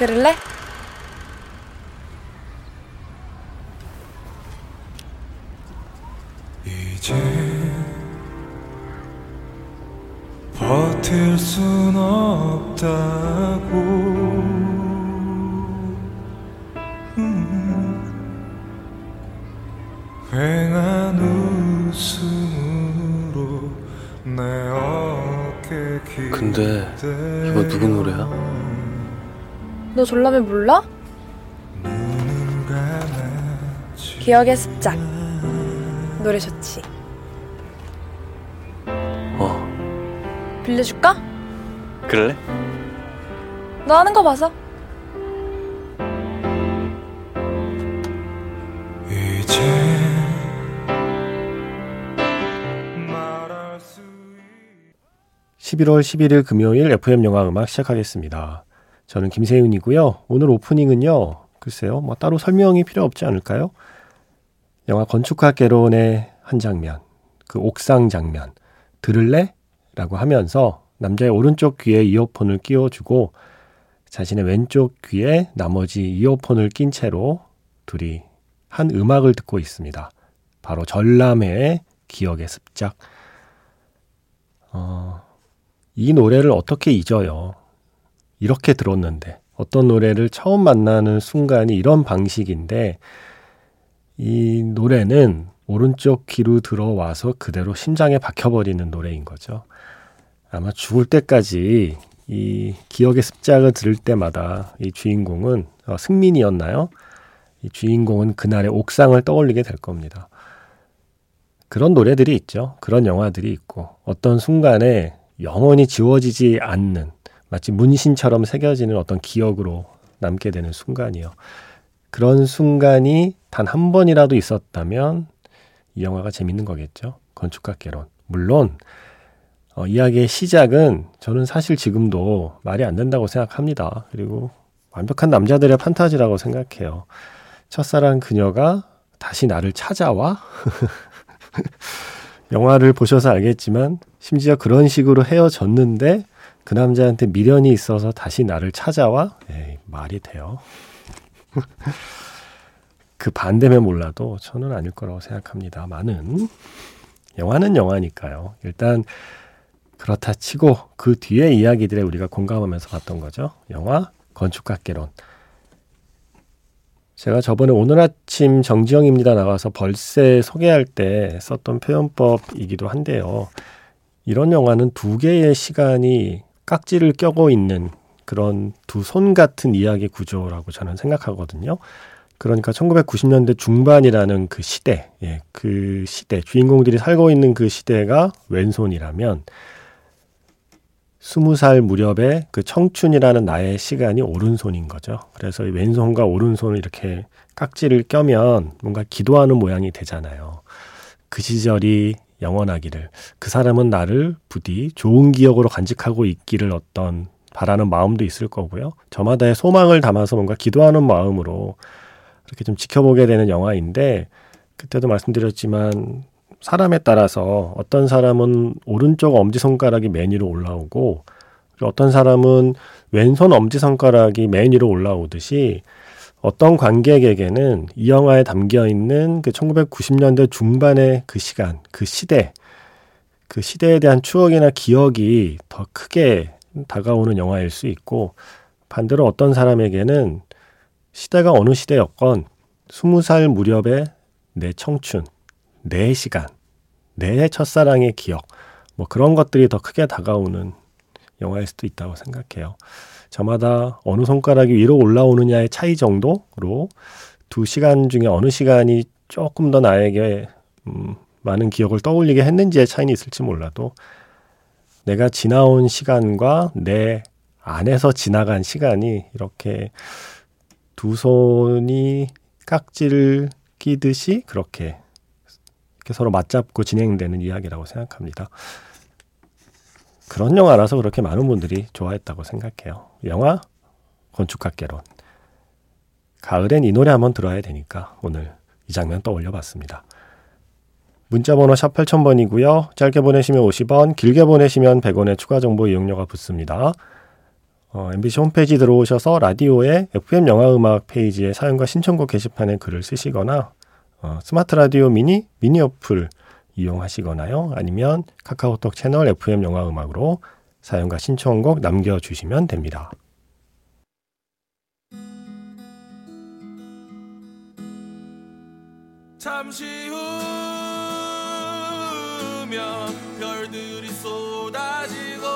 [0.00, 0.34] 들을래?
[6.64, 7.14] 이제
[10.54, 13.74] 버틸 순 없다고
[17.18, 18.02] 음.
[20.30, 21.18] 휑한
[21.90, 23.70] 웃음으로
[24.24, 24.40] 내
[24.70, 26.90] 어깨 근데
[27.50, 28.39] 이거 누구 노래야?
[29.94, 30.82] 너 졸라맨 몰라?
[34.20, 34.96] 기억의 습작.
[36.22, 36.82] 노래 좋지.
[39.38, 41.16] 어 빌려줄까?
[42.06, 42.36] 그래?
[43.86, 44.52] 너 하는 거 봐서.
[49.08, 49.60] 이제
[53.08, 54.00] 말할 수
[55.58, 58.64] 11월 11일 금요일 FM 영화 음악 시작하겠습니다.
[59.10, 60.22] 저는 김세윤이고요.
[60.28, 61.40] 오늘 오프닝은요.
[61.58, 62.00] 글쎄요.
[62.00, 63.72] 뭐 따로 설명이 필요 없지 않을까요?
[64.86, 67.00] 영화 건축학 개론의 한 장면,
[67.48, 68.52] 그 옥상 장면,
[69.02, 69.52] 들을래?
[69.96, 73.32] 라고 하면서 남자의 오른쪽 귀에 이어폰을 끼워주고
[74.08, 77.40] 자신의 왼쪽 귀에 나머지 이어폰을 낀 채로
[77.86, 78.22] 둘이
[78.68, 80.08] 한 음악을 듣고 있습니다.
[80.62, 82.94] 바로 전람회의 기억의 습작.
[84.70, 85.20] 어,
[85.96, 87.59] 이 노래를 어떻게 잊어요?
[88.40, 92.98] 이렇게 들었는데 어떤 노래를 처음 만나는 순간이 이런 방식인데
[94.16, 99.64] 이 노래는 오른쪽 귀로 들어와서 그대로 심장에 박혀버리는 노래인 거죠.
[100.50, 106.88] 아마 죽을 때까지 이 기억의 습작을 들을 때마다 이 주인공은 어, 승민이었나요?
[107.62, 110.28] 이 주인공은 그날의 옥상을 떠올리게 될 겁니다.
[111.68, 112.76] 그런 노래들이 있죠.
[112.80, 117.12] 그런 영화들이 있고 어떤 순간에 영원히 지워지지 않는
[117.50, 119.84] 마치 문신처럼 새겨지는 어떤 기억으로
[120.20, 121.32] 남게 되는 순간이요.
[122.10, 125.26] 그런 순간이 단 한 번이라도 있었다면
[125.94, 127.16] 이 영화가 재밌는 거겠죠.
[127.34, 128.06] 건축학 개론.
[128.26, 128.78] 물론
[129.74, 134.06] 어, 이야기의 시작은 저는 사실 지금도 말이 안 된다고 생각합니다.
[134.10, 134.50] 그리고
[134.92, 137.04] 완벽한 남자들의 판타지라고 생각해요.
[137.68, 138.84] 첫사랑 그녀가
[139.18, 140.40] 다시 나를 찾아와?
[142.52, 146.24] 영화를 보셔서 알겠지만 심지어 그런 식으로 헤어졌는데
[146.64, 149.38] 그 남자한테 미련이 있어서 다시 나를 찾아와?
[149.50, 150.58] 에이, 말이 돼요.
[153.16, 156.48] 그 반대면 몰라도 저는 아닐 거라고 생각합니다만은
[157.38, 158.54] 영화는 영화니까요.
[158.64, 159.04] 일단
[159.98, 163.52] 그렇다 치고 그 뒤에 이야기들에 우리가 공감하면서 봤던 거죠.
[163.70, 165.10] 영화 건축학개론.
[167.16, 173.48] 제가 저번에 오늘 아침 정지영입니다 나가서 벌새 소개할 때 썼던 표현법이기도 한데요.
[174.24, 177.90] 이런 영화는 두 개의 시간이 깍지를 껴고 있는
[178.24, 181.78] 그런 두 손 같은 이야기 구조라고 저는 생각하거든요.
[182.38, 189.42] 그러니까 1990년대 중반이라는 그 시대, 예, 그 시대, 주인공들이 살고 있는 그 시대가 왼손이라면,
[191.18, 195.18] 스무 살 무렵에 그 청춘이라는 나의 시간이 오른손인 거죠.
[195.34, 197.26] 그래서 이 왼손과 오른손을 이렇게
[197.56, 200.62] 깍지를 껴면 뭔가 기도하는 모양이 되잖아요.
[201.28, 208.48] 그 시절이 영원하기를, 그 사람은 나를 부디 좋은 기억으로 간직하고 있기를 어떤 바라는 마음도 있을
[208.48, 208.92] 거고요.
[209.10, 211.76] 저마다의 소망을 담아서 뭔가 기도하는 마음으로
[212.46, 214.28] 이렇게 좀 지켜보게 되는 영화인데
[214.76, 216.24] 그때도 말씀드렸지만
[216.60, 221.24] 사람에 따라서 어떤 사람은 오른쪽 엄지손가락이 맨 위로 올라오고
[221.82, 222.74] 어떤 사람은
[223.12, 225.82] 왼손 엄지손가락이 맨 위로 올라오듯이
[226.40, 232.52] 어떤 관객에게는 이 영화에 담겨 있는 그 1990년대 중반의 그 시간, 그 시대,
[233.46, 236.52] 그 시대에 대한 추억이나 기억이 더 크게
[236.88, 238.34] 다가오는 영화일 수 있고
[238.88, 240.40] 반대로 어떤 사람에게는
[241.12, 242.44] 시대가 어느 시대였건
[242.88, 244.06] 스무 살 무렵의
[244.54, 245.24] 내 청춘,
[245.82, 246.46] 내 시간,
[247.14, 248.46] 내 첫사랑의 기억,
[248.94, 250.72] 뭐 그런 것들이 더 크게 다가오는
[251.40, 252.76] 영화일 수도 있다고 생각해요.
[253.30, 256.88] 저마다 어느 손가락이 위로 올라오느냐의 차이 정도로
[257.48, 260.48] 두 시간 중에 어느 시간이 조금 더 나에게
[260.88, 263.92] 음, 많은 기억을 떠올리게 했는지의 차이는 있을지 몰라도
[265.04, 267.22] 내가 지나온 시간과 내
[267.62, 269.90] 안에서 지나간 시간이 이렇게
[270.96, 272.28] 두 손이
[272.66, 273.48] 깍지를
[273.78, 274.96] 끼듯이 그렇게
[275.96, 278.48] 이렇게 서로 맞잡고 진행되는 이야기라고 생각합니다.
[280.30, 283.06] 그런 영화라서 그렇게 많은 분들이 좋아했다고 생각해요.
[283.24, 283.60] 영화
[284.30, 285.00] 건축학개론.
[286.40, 288.52] 가을엔 이 노래 한번 들어야 되니까 오늘
[288.86, 290.04] 이 장면 떠올려 봤습니다.
[291.26, 292.94] 문자 번호 샵 8000번이고요.
[292.94, 296.92] 짧게 보내시면 50원, 길게 보내시면 100원의 추가 정보 이용료가 붙습니다.
[297.88, 303.72] 어, MBC 홈페이지 들어오셔서 라디오에 FM 영화 음악 페이지에 사연과 신청곡 게시판에 글을 쓰시거나
[304.22, 306.28] 어, 스마트 라디오 미니 미니 어플
[306.76, 307.72] 이용하시거나요.
[307.74, 310.40] 아니면 카카오톡 채널 FM 영화 음악으로
[310.80, 313.10] 사연과 신청곡 남겨주시면 됩니다.
[319.38, 320.08] 잠시
[322.58, 322.78] 후면
[323.38, 325.46] 별들이 쏟아지고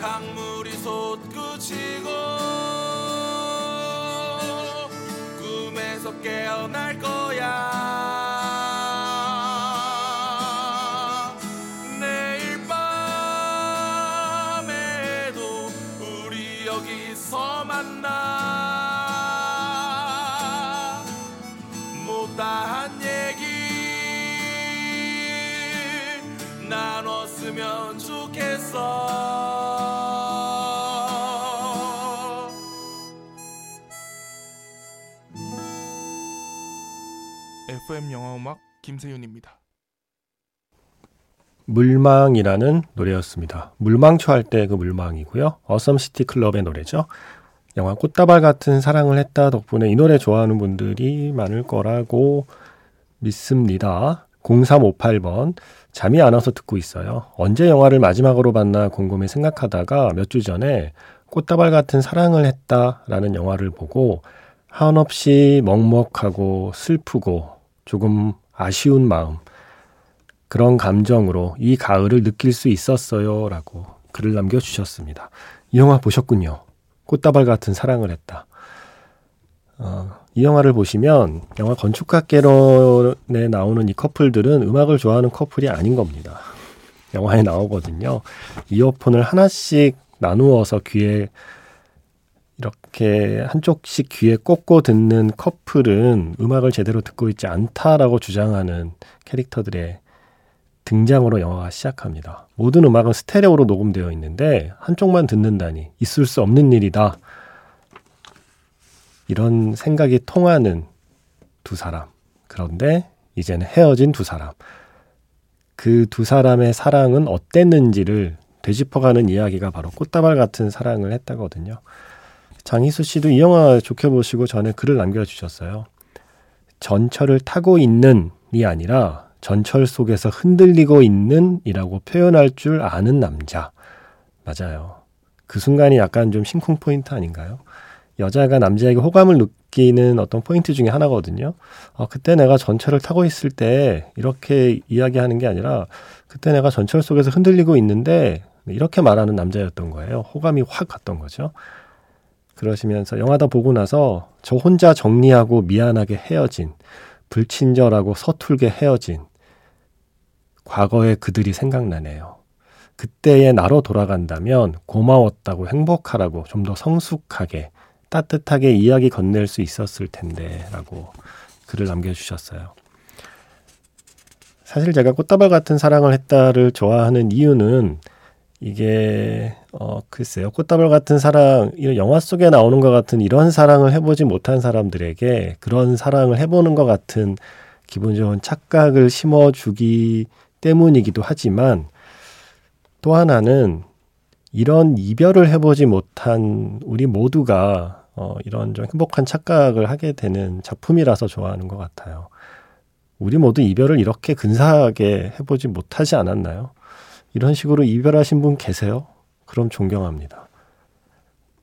[0.00, 2.08] 강물이 솟구치고
[5.38, 7.79] 꿈에서 깨어날 거야
[37.90, 39.58] FM 영화음악 김세윤입니다.
[41.64, 43.72] 물망이라는 노래였습니다.
[43.78, 45.56] 물망초 할 때 그 물망이고요.
[45.66, 47.06] 어썸시티 클럽의 노래죠.
[47.76, 52.46] 영화 꽃다발 같은 사랑을 했다 덕분에 이 노래 좋아하는 분들이 많을 거라고
[53.18, 54.28] 믿습니다.
[54.44, 55.56] 0358번
[55.90, 57.26] 잠이 안 와서 듣고 있어요.
[57.36, 60.92] 언제 영화를 마지막으로 봤나 궁금해 생각하다가 몇 주 전에
[61.26, 64.22] 꽃다발 같은 사랑을 했다라는 영화를 보고
[64.68, 67.58] 한없이 먹먹하고 슬프고
[67.90, 69.38] 조금 아쉬운 마음
[70.46, 75.28] 그런 감정으로 이 가을을 느낄 수 있었어요 라고 글을 남겨주셨습니다.
[75.72, 76.60] 이 영화 보셨군요.
[77.06, 78.46] 꽃다발 같은 사랑을 했다.
[79.78, 86.38] 어, 이 영화를 보시면 영화 건축학개론에 나오는 이 커플들은 음악을 좋아하는 커플이 아닌 겁니다.
[87.12, 88.20] 영화에 나오거든요.
[88.70, 91.26] 이어폰을 하나씩 나누어서 귀에
[92.60, 98.92] 이렇게 한쪽씩 귀에 꽂고 듣는 커플은 음악을 제대로 듣고 있지 않다라고 주장하는
[99.24, 99.98] 캐릭터들의
[100.84, 102.48] 등장으로 영화가 시작합니다.
[102.56, 107.16] 모든 음악은 스테레오로 녹음되어 있는데 한쪽만 듣는다니 있을 수 없는 일이다.
[109.28, 110.84] 이런 생각이 통하는
[111.64, 112.08] 두 사람.
[112.46, 114.50] 그런데 이제는 헤어진 두 사람.
[115.76, 121.78] 그 두 사람의 사랑은 어땠는지를 되짚어가는 이야기가 바로 꽃다발 같은 사랑을 했다거든요.
[122.64, 125.86] 장희수 씨도 이 영화 좋게 보시고 전에 글을 남겨주셨어요.
[126.80, 133.70] 전철을 타고 있는이 아니라 전철 속에서 흔들리고 있는이라고 표현할 줄 아는 남자.
[134.44, 135.02] 맞아요.
[135.46, 137.58] 그 순간이 약간 좀 심쿵 포인트 아닌가요?
[138.18, 141.54] 여자가 남자에게 호감을 느끼는 어떤 포인트 중에 하나거든요.
[141.94, 145.86] 어, 그때 내가 전철을 타고 있을 때 이렇게 이야기하는 게 아니라
[146.28, 150.20] 그때 내가 전철 속에서 흔들리고 있는데 이렇게 말하는 남자였던 거예요.
[150.20, 151.52] 호감이 확 갔던 거죠.
[152.60, 156.74] 그러시면서 영화 다 보고 나서 저 혼자 정리하고 미안하게 헤어진
[157.30, 159.22] 불친절하고 서툴게 헤어진
[160.64, 162.36] 과거의 그들이 생각나네요.
[162.96, 167.70] 그때의 나로 돌아간다면 고마웠다고 행복하라고 좀 더 성숙하게
[168.10, 171.10] 따뜻하게 이야기 건넬 수 있었을 텐데 라고
[171.66, 172.74] 글을 남겨주셨어요.
[174.64, 178.00] 사실 제가 꽃다발 같은 사랑을 했다를 좋아하는 이유는
[178.60, 184.24] 이게 어 글쎄요 꽃다발 같은 사랑 이런 영화 속에 나오는 것 같은 이런 사랑을 해보지
[184.24, 187.36] 못한 사람들에게 그런 사랑을 해보는 것 같은
[187.86, 190.26] 좋은 착각을 심어주기
[190.60, 191.88] 때문이기도 하지만
[193.00, 193.82] 또 하나는
[194.52, 201.68] 이런 이별을 해보지 못한 우리 모두가 어, 이런 좀 행복한 착각을 하게 되는 작품이라서 좋아하는
[201.68, 202.28] 것 같아요.
[203.18, 206.70] 우리 모두 이별을 이렇게 근사하게 해보지 못하지 않았나요?
[207.32, 209.06] 이런 식으로 이별하신 분 계세요?
[209.46, 210.48] 그럼 존경합니다.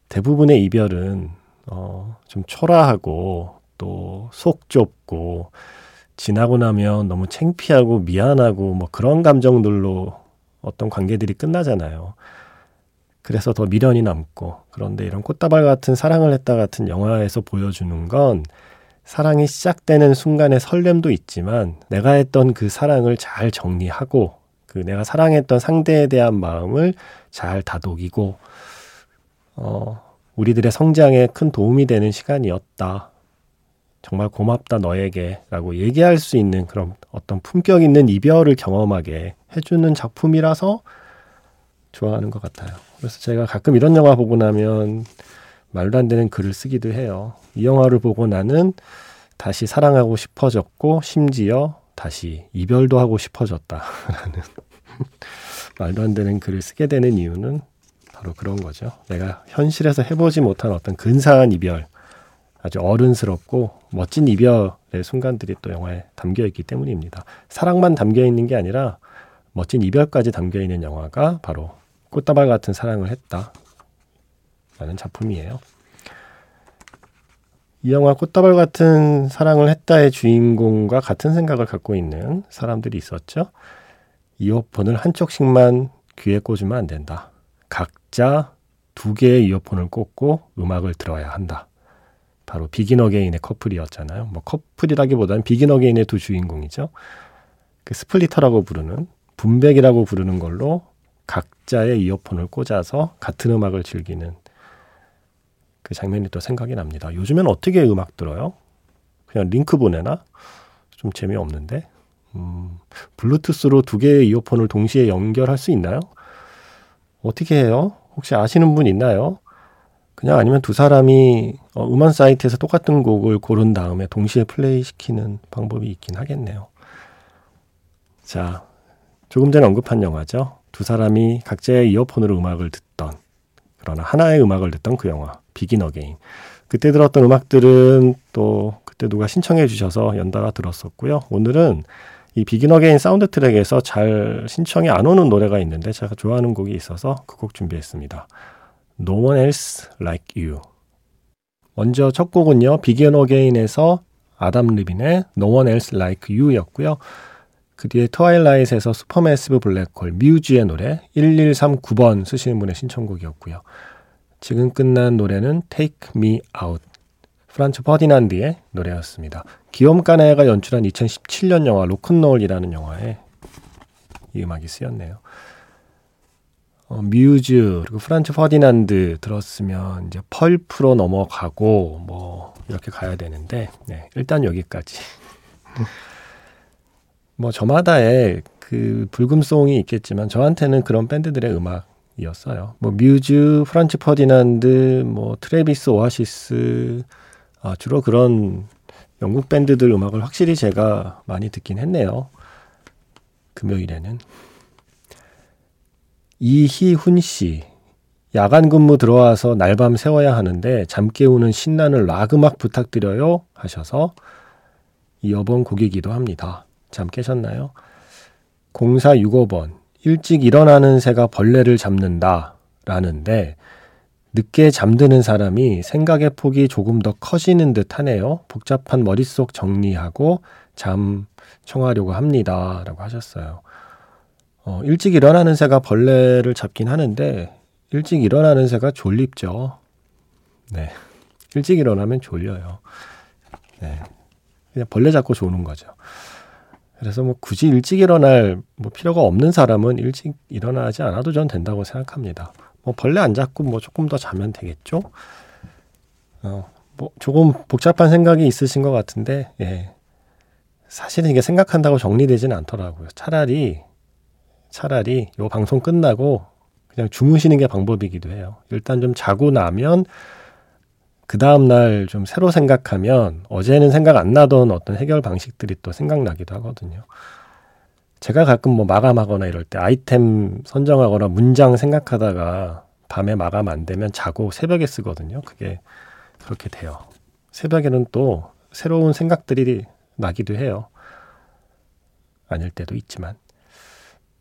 [0.10, 1.32] 대부분의 이별은
[1.68, 5.52] 어, 좀 초라하고 또 속 좁고
[6.16, 10.14] 지나고 나면 너무 창피하고 미안하고 뭐 그런 감정들로
[10.62, 12.16] 어떤 관계들이 끝나잖아요.
[13.22, 18.44] 그래서 더 미련이 남고 그런데 이런 꽃다발 같은 사랑을 했다 같은 영화에서 보여주는 건
[19.04, 24.36] 사랑이 시작되는 순간의 설렘도 있지만 내가 했던 그 사랑을 잘 정리하고
[24.68, 26.94] 그 내가 사랑했던 상대에 대한 마음을
[27.32, 28.38] 잘 다독이고
[29.56, 30.02] 어
[30.36, 33.10] 우리들의 성장에 큰 도움이 되는 시간이었다.
[34.04, 40.82] 정말 고맙다 너에게 라고 얘기할 수 있는 그런 어떤 품격 있는 이별을 경험하게 해주는 작품이라서
[41.92, 42.78] 좋아하는 것 같아요.
[42.98, 45.06] 그래서 제가 가끔 이런 영화 보고 나면
[45.72, 47.34] 말도 안 되는 글을 쓰기도 해요.
[47.56, 48.74] 이 영화를 보고 나는
[49.38, 54.42] 다시 사랑하고 싶어졌고 심지어 다시 이별도 하고 싶어졌다라는
[55.80, 57.60] 말도 안 되는 글을 쓰게 되는 이유는
[58.14, 58.92] 바로 그런 거죠.
[59.10, 61.88] 내가 현실에서 해보지 못한 어떤 근사한 이별,
[62.62, 67.26] 아주 어른스럽고 멋진 이별의 순간들이 또 영화에 담겨 있기 때문입니다.
[67.50, 69.00] 사랑만 담겨 있는 게 아니라
[69.54, 71.72] 멋진 이별까지 담겨 있는 영화가 바로
[72.12, 73.52] 꽃다발 같은 사랑을 했다.
[74.78, 75.60] 라는 작품이에요.
[77.88, 83.50] 이 영화 꽃다발 같은 사랑을 했다의 주인공과 같은 생각을 갖고 있는 사람들이 있었죠.
[84.40, 87.32] 이어폰을 한쪽씩만 귀에 꽂으면 안 된다.
[87.70, 88.52] 각자
[88.94, 91.68] 두 개의 이어폰을 꽂고 음악을 들어야 한다.
[92.46, 94.26] 바로 Begin Again의 커플이었잖아요.
[94.34, 96.90] 뭐 커플이라기보다는 Begin Again의 두 주인공이죠.
[97.86, 100.82] 그 splitter라고 부르는 분배기라고 부르는 걸로
[101.26, 104.36] 각자의 이어폰을 꽂아서 같은 음악을 즐기는
[105.88, 107.14] 그 장면이 또 생각이 납니다.
[107.14, 108.52] 요즘엔 어떻게 음악 들어요?
[109.26, 110.22] 그냥 링크 보내나?
[110.90, 111.88] 좀 재미없는데.
[112.36, 112.78] 음,
[113.16, 116.02] 블루투스로 두 개의 이어폰을 동시에 연결할 수 있나요?
[117.22, 117.94] 어떻게 해요?
[118.18, 119.38] 혹시 아시는 분 있나요?
[120.14, 125.88] 그냥 아니면 두 사람이 어, 음원 사이트에서 똑같은 곡을 고른 다음에 동시에 플레이 시키는 방법이
[125.88, 126.68] 있긴 하겠네요.
[128.24, 128.66] 자,
[129.30, 130.58] 조금 전에 언급한 영화죠.
[130.74, 133.14] 두 사람이 각자의 이어폰으로 음악을 듣던
[133.88, 136.18] 그러나 하나의 음악을 듣던 그 영화 Begin Again.
[136.68, 141.22] 그때 들었던 음악들은 또 그때 누가 신청해 주셔서 연달아 들었었고요.
[141.30, 141.84] 오늘은
[142.36, 147.24] 이 Begin Again 사운드 트랙에서 잘 신청이 안 오는 노래가 있는데 제가 좋아하는 곡이 있어서
[147.26, 148.28] 그 곡 준비했습니다.
[149.00, 150.62] No One Else Like You.
[151.76, 152.82] 먼저 첫 곡은요.
[152.82, 154.02] Begin Again에서
[154.38, 156.98] 아담 르빈의 No One Else Like You였고요.
[157.78, 163.62] 그 뒤에 Twilight에서 Supermassive Black Hole 뮤즈의 노래 1139번 쓰시는 분의 신청곡이었고요.
[164.40, 166.84] 지금 끝난 노래는 Take Me Out
[167.48, 169.44] 프란츠 퍼디난드의 노래였습니다.
[169.72, 173.18] 기욤 까네가 연출한 2017년 영화 로큰롤이라는 영화에
[174.34, 175.20] 이 음악이 쓰였네요.
[176.90, 184.44] 어, 뮤즈 그리고 프란츠 퍼디난드 들었으면 이제 펄프로 넘어가고 뭐 이렇게 가야 되는데 네, 일단
[184.44, 185.00] 여기까지.
[187.38, 192.76] 뭐 저마다의 그 불금송이 있겠지만 저한테는 그런 밴드들의 음악이었어요.
[192.80, 197.04] 뭐 뮤즈, 프란츠 퍼디난드, 뭐 트레비스 오아시스
[197.62, 198.66] 아, 주로 그런
[199.22, 202.30] 영국 밴드들 음악을 확실히 제가 많이 듣긴 했네요.
[203.54, 204.20] 금요일에는
[206.40, 207.64] 이희훈 씨
[208.36, 214.14] 야간 근무 들어와서 날밤 세워야 하는데 잠 깨우는 신나는 락 음악 부탁드려요 하셔서
[215.22, 216.67] 이어본 곡이기도 합니다.
[216.92, 217.72] 잠 깨셨나요?
[218.74, 219.72] 0465번
[220.04, 223.56] 일찍 일어나는 새가 벌레를 잡는다 라는데
[224.34, 228.42] 늦게 잠드는 사람이 생각의 폭이 조금 더 커지는 듯 하네요.
[228.48, 230.42] 복잡한 머릿속 정리하고
[230.76, 231.26] 잠
[231.66, 232.84] 청하려고 합니다.
[232.86, 233.62] 라고 하셨어요.
[234.64, 237.54] 어, 일찍 일어나는 새가 벌레를 잡긴 하는데
[237.92, 239.80] 일찍 일어나는 새가 졸립죠.
[240.72, 240.90] 네.
[241.56, 242.80] 일찍 일어나면 졸려요.
[243.80, 244.00] 네.
[244.74, 245.88] 그냥 벌레 잡고 조는 거죠.
[247.00, 252.54] 그래서 뭐 굳이 일찍 일어날 뭐 필요가 없는 사람은 일찍 일어나지 않아도 전 된다고 생각합니다.
[252.84, 255.02] 뭐 벌레 안 잡고 뭐 조금 더 자면 되겠죠.
[256.44, 259.92] 어, 뭐 조금 복잡한 생각이 있으신 것 같은데, 예.
[260.88, 263.10] 사실은 이게 생각한다고 정리되지는 않더라고요.
[263.14, 263.82] 차라리,
[264.70, 266.46] 차라리 요 방송 끝나고
[266.88, 268.56] 그냥 주무시는 게 방법이기도 해요.
[268.72, 270.06] 일단 좀 자고 나면
[271.28, 277.04] 그 다음날 좀 새로 생각하면 어제는 생각 안 나던 어떤 해결 방식들이 또 생각나기도 하거든요.
[278.22, 284.52] 제가 가끔 뭐 마감하거나 이럴 때 아이템 선정하거나 문장 생각하다가 밤에 마감 안 되면 자고
[284.52, 285.42] 새벽에 쓰거든요.
[285.42, 285.80] 그게
[286.44, 286.98] 그렇게 돼요.
[287.52, 290.88] 새벽에는 또 새로운 생각들이 나기도 해요.
[292.48, 293.36] 아닐 때도 있지만.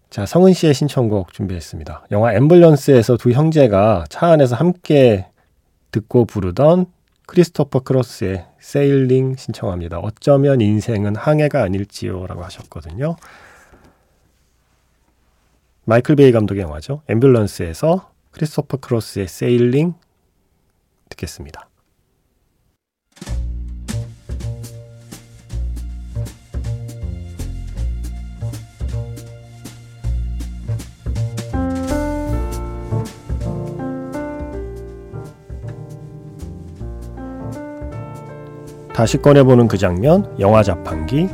[0.09, 2.07] 자, 성은 씨의 신청곡 준비했습니다.
[2.12, 5.26] 영화 앰뷸런스에서 두 형제가 차 안에서 함께
[5.97, 6.87] 듣고 부르던
[7.26, 9.99] 크리스토퍼 크로스의 세일링 신청합니다.
[9.99, 13.17] 어쩌면 인생은 항해가 아닐지요 라고 하셨거든요.
[15.85, 17.03] 마이클 베이 감독의 영화죠.
[17.09, 19.95] 앰뷸런스에서 크리스토퍼 크로스의 세일링
[21.09, 21.69] 듣겠습니다.
[38.97, 41.29] 다시 꺼내보는 그 장면, 영화 자판기,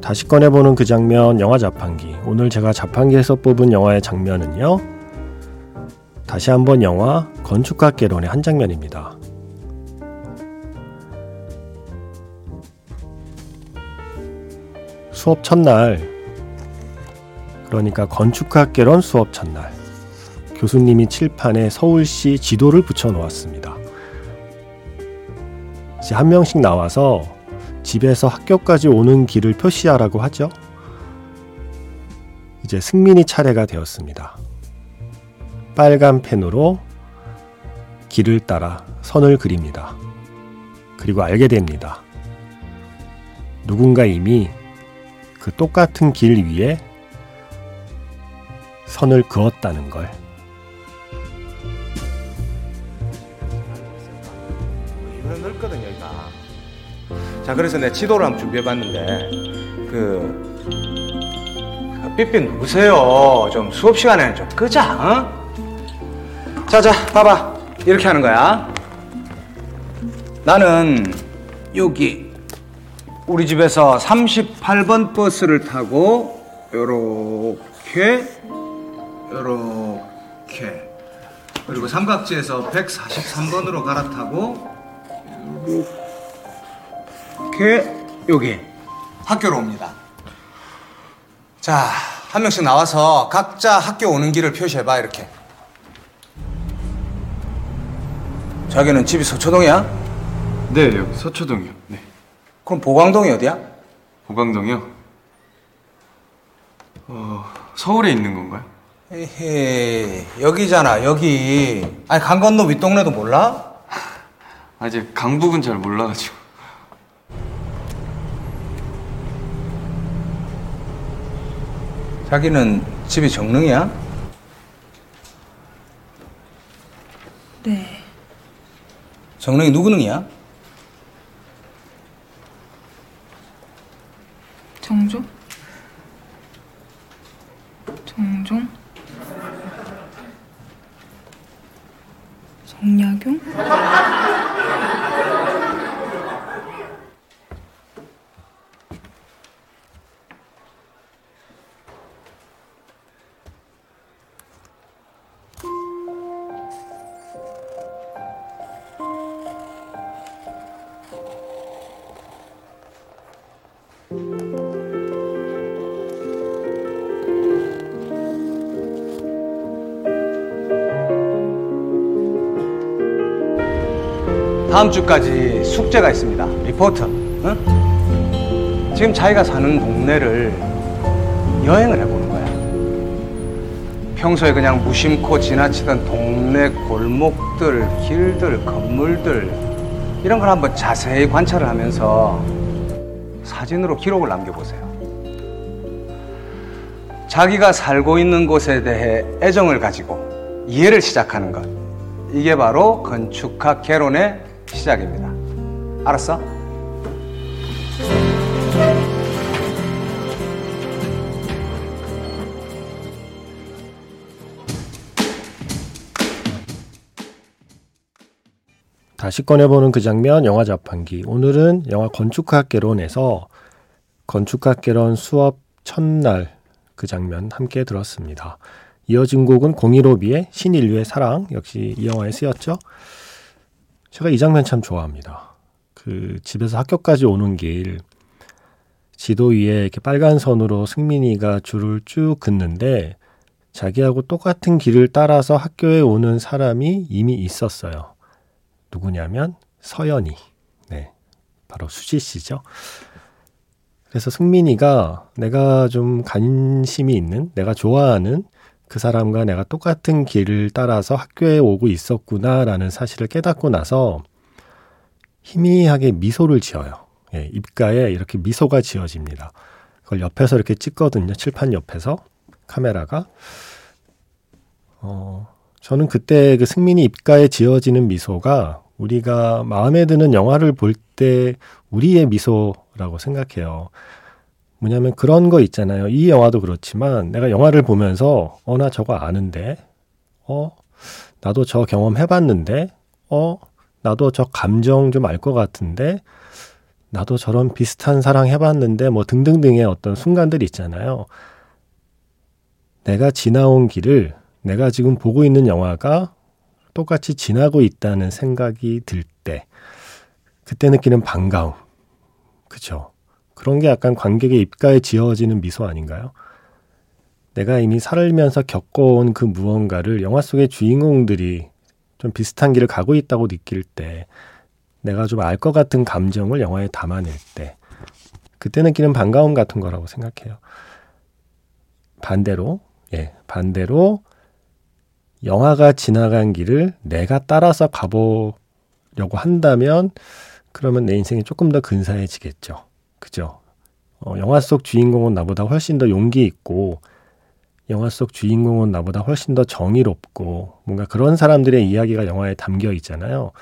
[0.00, 2.16] 다시 꺼내보는 그 장면 영화 자판기.
[2.24, 4.78] 오늘 제가 자판기에서 뽑은 영화의 장면은요.
[6.26, 9.18] 다시 한번 영화 건축학 개론의 한 장면입니다.
[15.20, 16.00] 수업 첫날,
[17.66, 19.70] 그러니까 건축학개론 수업 첫날,
[20.56, 23.76] 교수님이 칠판에 서울시 지도를 붙여 놓았습니다.
[26.02, 27.22] 이제 한 명씩 나와서
[27.82, 30.48] 집에서 학교까지 오는 길을 표시하라고 하죠.
[32.64, 34.38] 이제 승민이 차례가 되었습니다.
[35.74, 36.78] 빨간 펜으로
[38.08, 39.94] 길을 따라 선을 그립니다.
[40.96, 42.00] 그리고 알게 됩니다.
[43.66, 44.48] 누군가 이미
[45.40, 46.78] 그 똑같은 길 위에
[48.86, 50.10] 선을 그었다는 걸.
[55.42, 56.10] 넓거든 여기가.
[57.44, 59.30] 자 그래서 내 지도를 한번 준비해봤는데
[59.90, 60.60] 그,
[62.02, 63.48] 그 삐삐 누구세요?
[63.52, 64.94] 좀 수업 시간에는 좀 끄자.
[64.94, 65.40] 어?
[66.68, 67.54] 자 자 봐봐
[67.86, 68.72] 이렇게 하는 거야.
[70.44, 71.12] 나는
[71.74, 72.29] 여기
[73.30, 76.44] 우리 집에서 38번 버스를 타고
[76.74, 78.26] 요렇게
[79.30, 80.90] 요렇게
[81.64, 84.68] 그리고 삼각지에서 143번으로 갈아타고
[87.38, 88.58] 이렇게 여기
[89.24, 89.92] 학교로 옵니다.
[91.60, 91.84] 자,
[92.30, 95.28] 한 명씩 나와서 각자 학교 오는 길을 표시해봐 이렇게.
[98.70, 99.88] 자기는 집이 서초동이야?
[100.70, 101.72] 네, 여기 서초동이요.
[101.86, 102.09] 네.
[102.70, 103.58] 그럼 보광동이 어디야?
[104.28, 104.80] 보강동이요?
[107.08, 108.62] 어, 서울에 있는 건가요?
[109.10, 111.84] 에헤, 여기잖아 여기.
[112.06, 113.74] 아니 강 건너 윗동네도 몰라?
[114.78, 116.32] 아직 강북은 잘 몰라가지고.
[122.28, 123.90] 자기는 집이 정릉이야?
[127.64, 128.04] 네.
[129.40, 130.24] 정릉이 누구 능이야?
[134.90, 135.24] 정종?
[138.04, 138.66] 정종?
[142.66, 143.40] 정약용?
[174.80, 176.46] 다음 주까지 숙제가 있습니다.
[176.64, 177.02] 리포트.
[177.02, 178.94] 응?
[178.96, 180.54] 지금 자기가 사는 동네를
[181.66, 182.46] 여행을 해보는 거야.
[184.16, 189.52] 평소에 그냥 무심코 지나치던 동네 골목들, 길들, 건물들
[190.24, 192.42] 이런 걸 한번 자세히 관찰을 하면서
[193.44, 194.80] 사진으로 기록을 남겨보세요.
[197.28, 201.68] 자기가 살고 있는 곳에 대해 애정을 가지고 이해를 시작하는 것.
[202.32, 205.28] 이게 바로 건축학 개론의 시작입니다.
[206.04, 206.40] 알았어?
[219.16, 221.24] 다시 꺼내보는 그 장면 영화 자판기.
[221.26, 223.48] 오늘은 영화 건축학개론에서
[224.26, 226.56] 건축학개론 수업 첫날
[226.94, 228.56] 그 장면 함께 들었습니다.
[229.08, 232.78] 이어진 곡은 015B의 신인류의 사랑 역시 이 영화에 쓰였죠.
[234.10, 235.54] 제가 이 장면 참 좋아합니다.
[235.94, 238.00] 그 집에서 학교까지 오는 길
[239.16, 243.16] 지도 위에 이렇게 빨간 선으로 승민이가 줄을 쭉 긋는데
[243.72, 248.14] 자기하고 똑같은 길을 따라서 학교에 오는 사람이 이미 있었어요.
[248.90, 250.30] 누구냐면 서연이.
[250.88, 251.12] 네.
[251.68, 252.62] 바로 수지 씨죠.
[254.08, 258.42] 그래서 승민이가 내가 좀 관심이 있는, 내가 좋아하는
[258.90, 264.24] 그 사람과 내가 똑같은 길을 따라서 학교에 오고 있었구나라는 사실을 깨닫고 나서
[265.42, 267.06] 희미하게 미소를 지어요.
[267.32, 269.52] 예, 입가에 이렇게 미소가 지어집니다.
[270.02, 271.34] 그걸 옆에서 이렇게 찍거든요.
[271.34, 272.18] 칠판 옆에서
[272.66, 273.28] 카메라가.
[275.02, 275.46] 어,
[275.80, 281.54] 저는 그때 그 승민이 입가에 지어지는 미소가 우리가 마음에 드는 영화를 볼 때
[281.90, 283.90] 우리의 미소라고 생각해요.
[284.80, 286.08] 뭐냐면 그런 거 있잖아요.
[286.08, 289.76] 이 영화도 그렇지만 내가 영화를 보면서 어, 나 저거 아는데,
[290.46, 290.74] 어,
[291.42, 292.88] 나도 저 경험 해봤는데,
[293.30, 293.58] 어,
[294.02, 296.20] 나도 저 감정 좀 알 것 같은데,
[297.10, 301.26] 나도 저런 비슷한 사랑 해봤는데, 뭐 등등등의 어떤 순간들 있잖아요.
[303.04, 306.34] 내가 지나온 길을 내가 지금 보고 있는 영화가
[306.94, 309.66] 똑같이 지나고 있다는 생각이 들 때,
[310.64, 311.74] 그때 느끼는 반가움.
[312.68, 313.10] 그쵸?
[313.60, 316.32] 그런 게 약간 관객의 입가에 지어지는 미소 아닌가요?
[317.52, 321.68] 내가 이미 살면서 겪어온 그 무언가를 영화 속의 주인공들이
[322.16, 324.26] 좀 비슷한 길을 가고 있다고 느낄 때,
[325.02, 327.76] 내가 좀 알 것 같은 감정을 영화에 담아낼 때,
[328.58, 330.56] 그때 느끼는 반가움 같은 거라고 생각해요.
[332.22, 332.80] 반대로,
[333.12, 334.22] 예, 반대로,
[335.44, 340.12] 영화가 지나간 길을 내가 따라서 가보려고 한다면,
[340.72, 342.88] 그러면 내 인생이 조금 더 근사해지겠죠.
[343.30, 343.60] 그죠?
[344.20, 347.00] 어, 영화 속 주인공은 나보다 훨씬 더 용기 있고,
[347.88, 353.52] 영화 속 주인공은 나보다 훨씬 더 정의롭고, 뭔가 그런 사람들의 이야기가 영화에 담겨 있잖아요.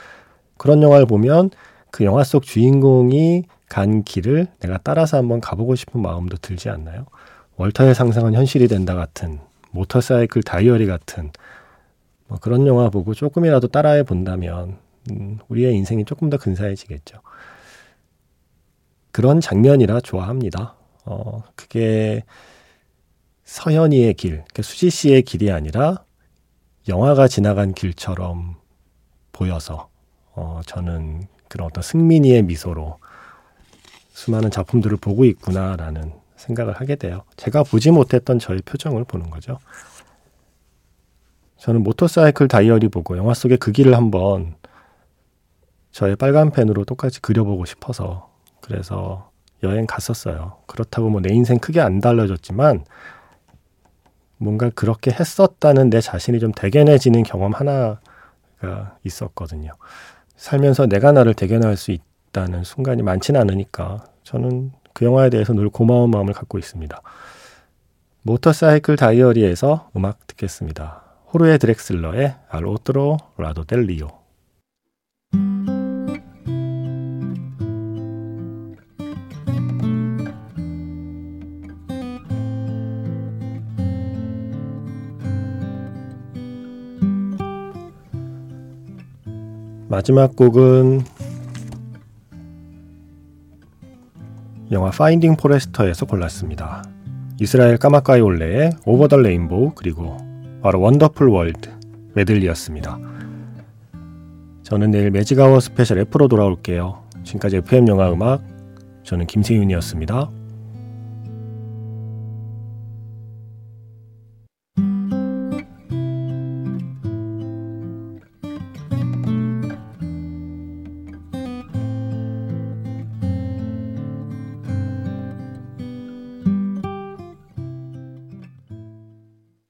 [0.57, 1.51] 그런 영화를 보면
[1.91, 7.07] 그 영화 속 주인공이 간 길을 내가 따라서 한번 가보고 싶은 마음도 들지 않나요?
[7.57, 9.39] 월터의 상상은 현실이 된다 같은,
[9.71, 11.31] 모터사이클 다이어리 같은,
[12.27, 14.79] 뭐 그런 영화 보고 조금이라도 따라해 본다면,
[15.11, 17.19] 음, 우리의 인생이 조금 더 근사해지겠죠.
[19.19, 20.77] 그런 장면이라 좋아합니다.
[21.05, 22.23] 어, 그게
[23.43, 26.05] 서현이의 길, 그러니까 수지 씨의 길이 아니라
[26.87, 28.55] 영화가 지나간 길처럼
[29.33, 29.89] 보여서
[30.37, 32.99] 어, 저는 그런 어떤 승민이의 미소로
[34.11, 37.25] 수많은 작품들을 보고 있구나라는 생각을 하게 돼요.
[37.35, 39.59] 제가 보지 못했던 저의 표정을 보는 거죠.
[41.57, 44.55] 저는 모터사이클 다이어리 보고 영화 속의 그 길을 한번
[45.91, 48.28] 저의 빨간 펜으로 똑같이 그려보고 싶어서
[48.61, 49.31] 그래서
[49.63, 50.59] 여행 갔었어요.
[50.67, 52.85] 그렇다고 뭐 내 인생 크게 안 달라졌지만
[54.37, 58.01] 뭔가 그렇게 했었다는 내 자신이 좀 대견해지는 경험 하나가
[59.05, 59.73] 있었거든요.
[60.37, 66.11] 살면서 내가 나를 대견할 수 있다는 순간이 많지는 않으니까 저는 그 영화에 대해서 늘 고마운
[66.11, 67.01] 마음을 갖고 있습니다.
[68.23, 71.03] 모터사이클 다이어리에서 음악 듣겠습니다.
[71.33, 74.09] 호르에 드렉슬러의 알오트로 라도 델리오
[89.89, 91.01] 마지막 곡은
[94.71, 96.85] 영화 Finding Forrester에서 골랐습니다.
[97.41, 100.19] 이스라엘 카마카위올레의 Over the Rainbow 그리고
[100.63, 101.71] What a Wonderful World
[102.15, 102.99] 메들리였습니다.
[104.63, 107.03] 저는 내일 매직아워 스페셜 F로 돌아올게요.
[107.25, 108.43] 지금까지 FM 영화 음악
[109.05, 110.29] 저는 김세윤이었습니다.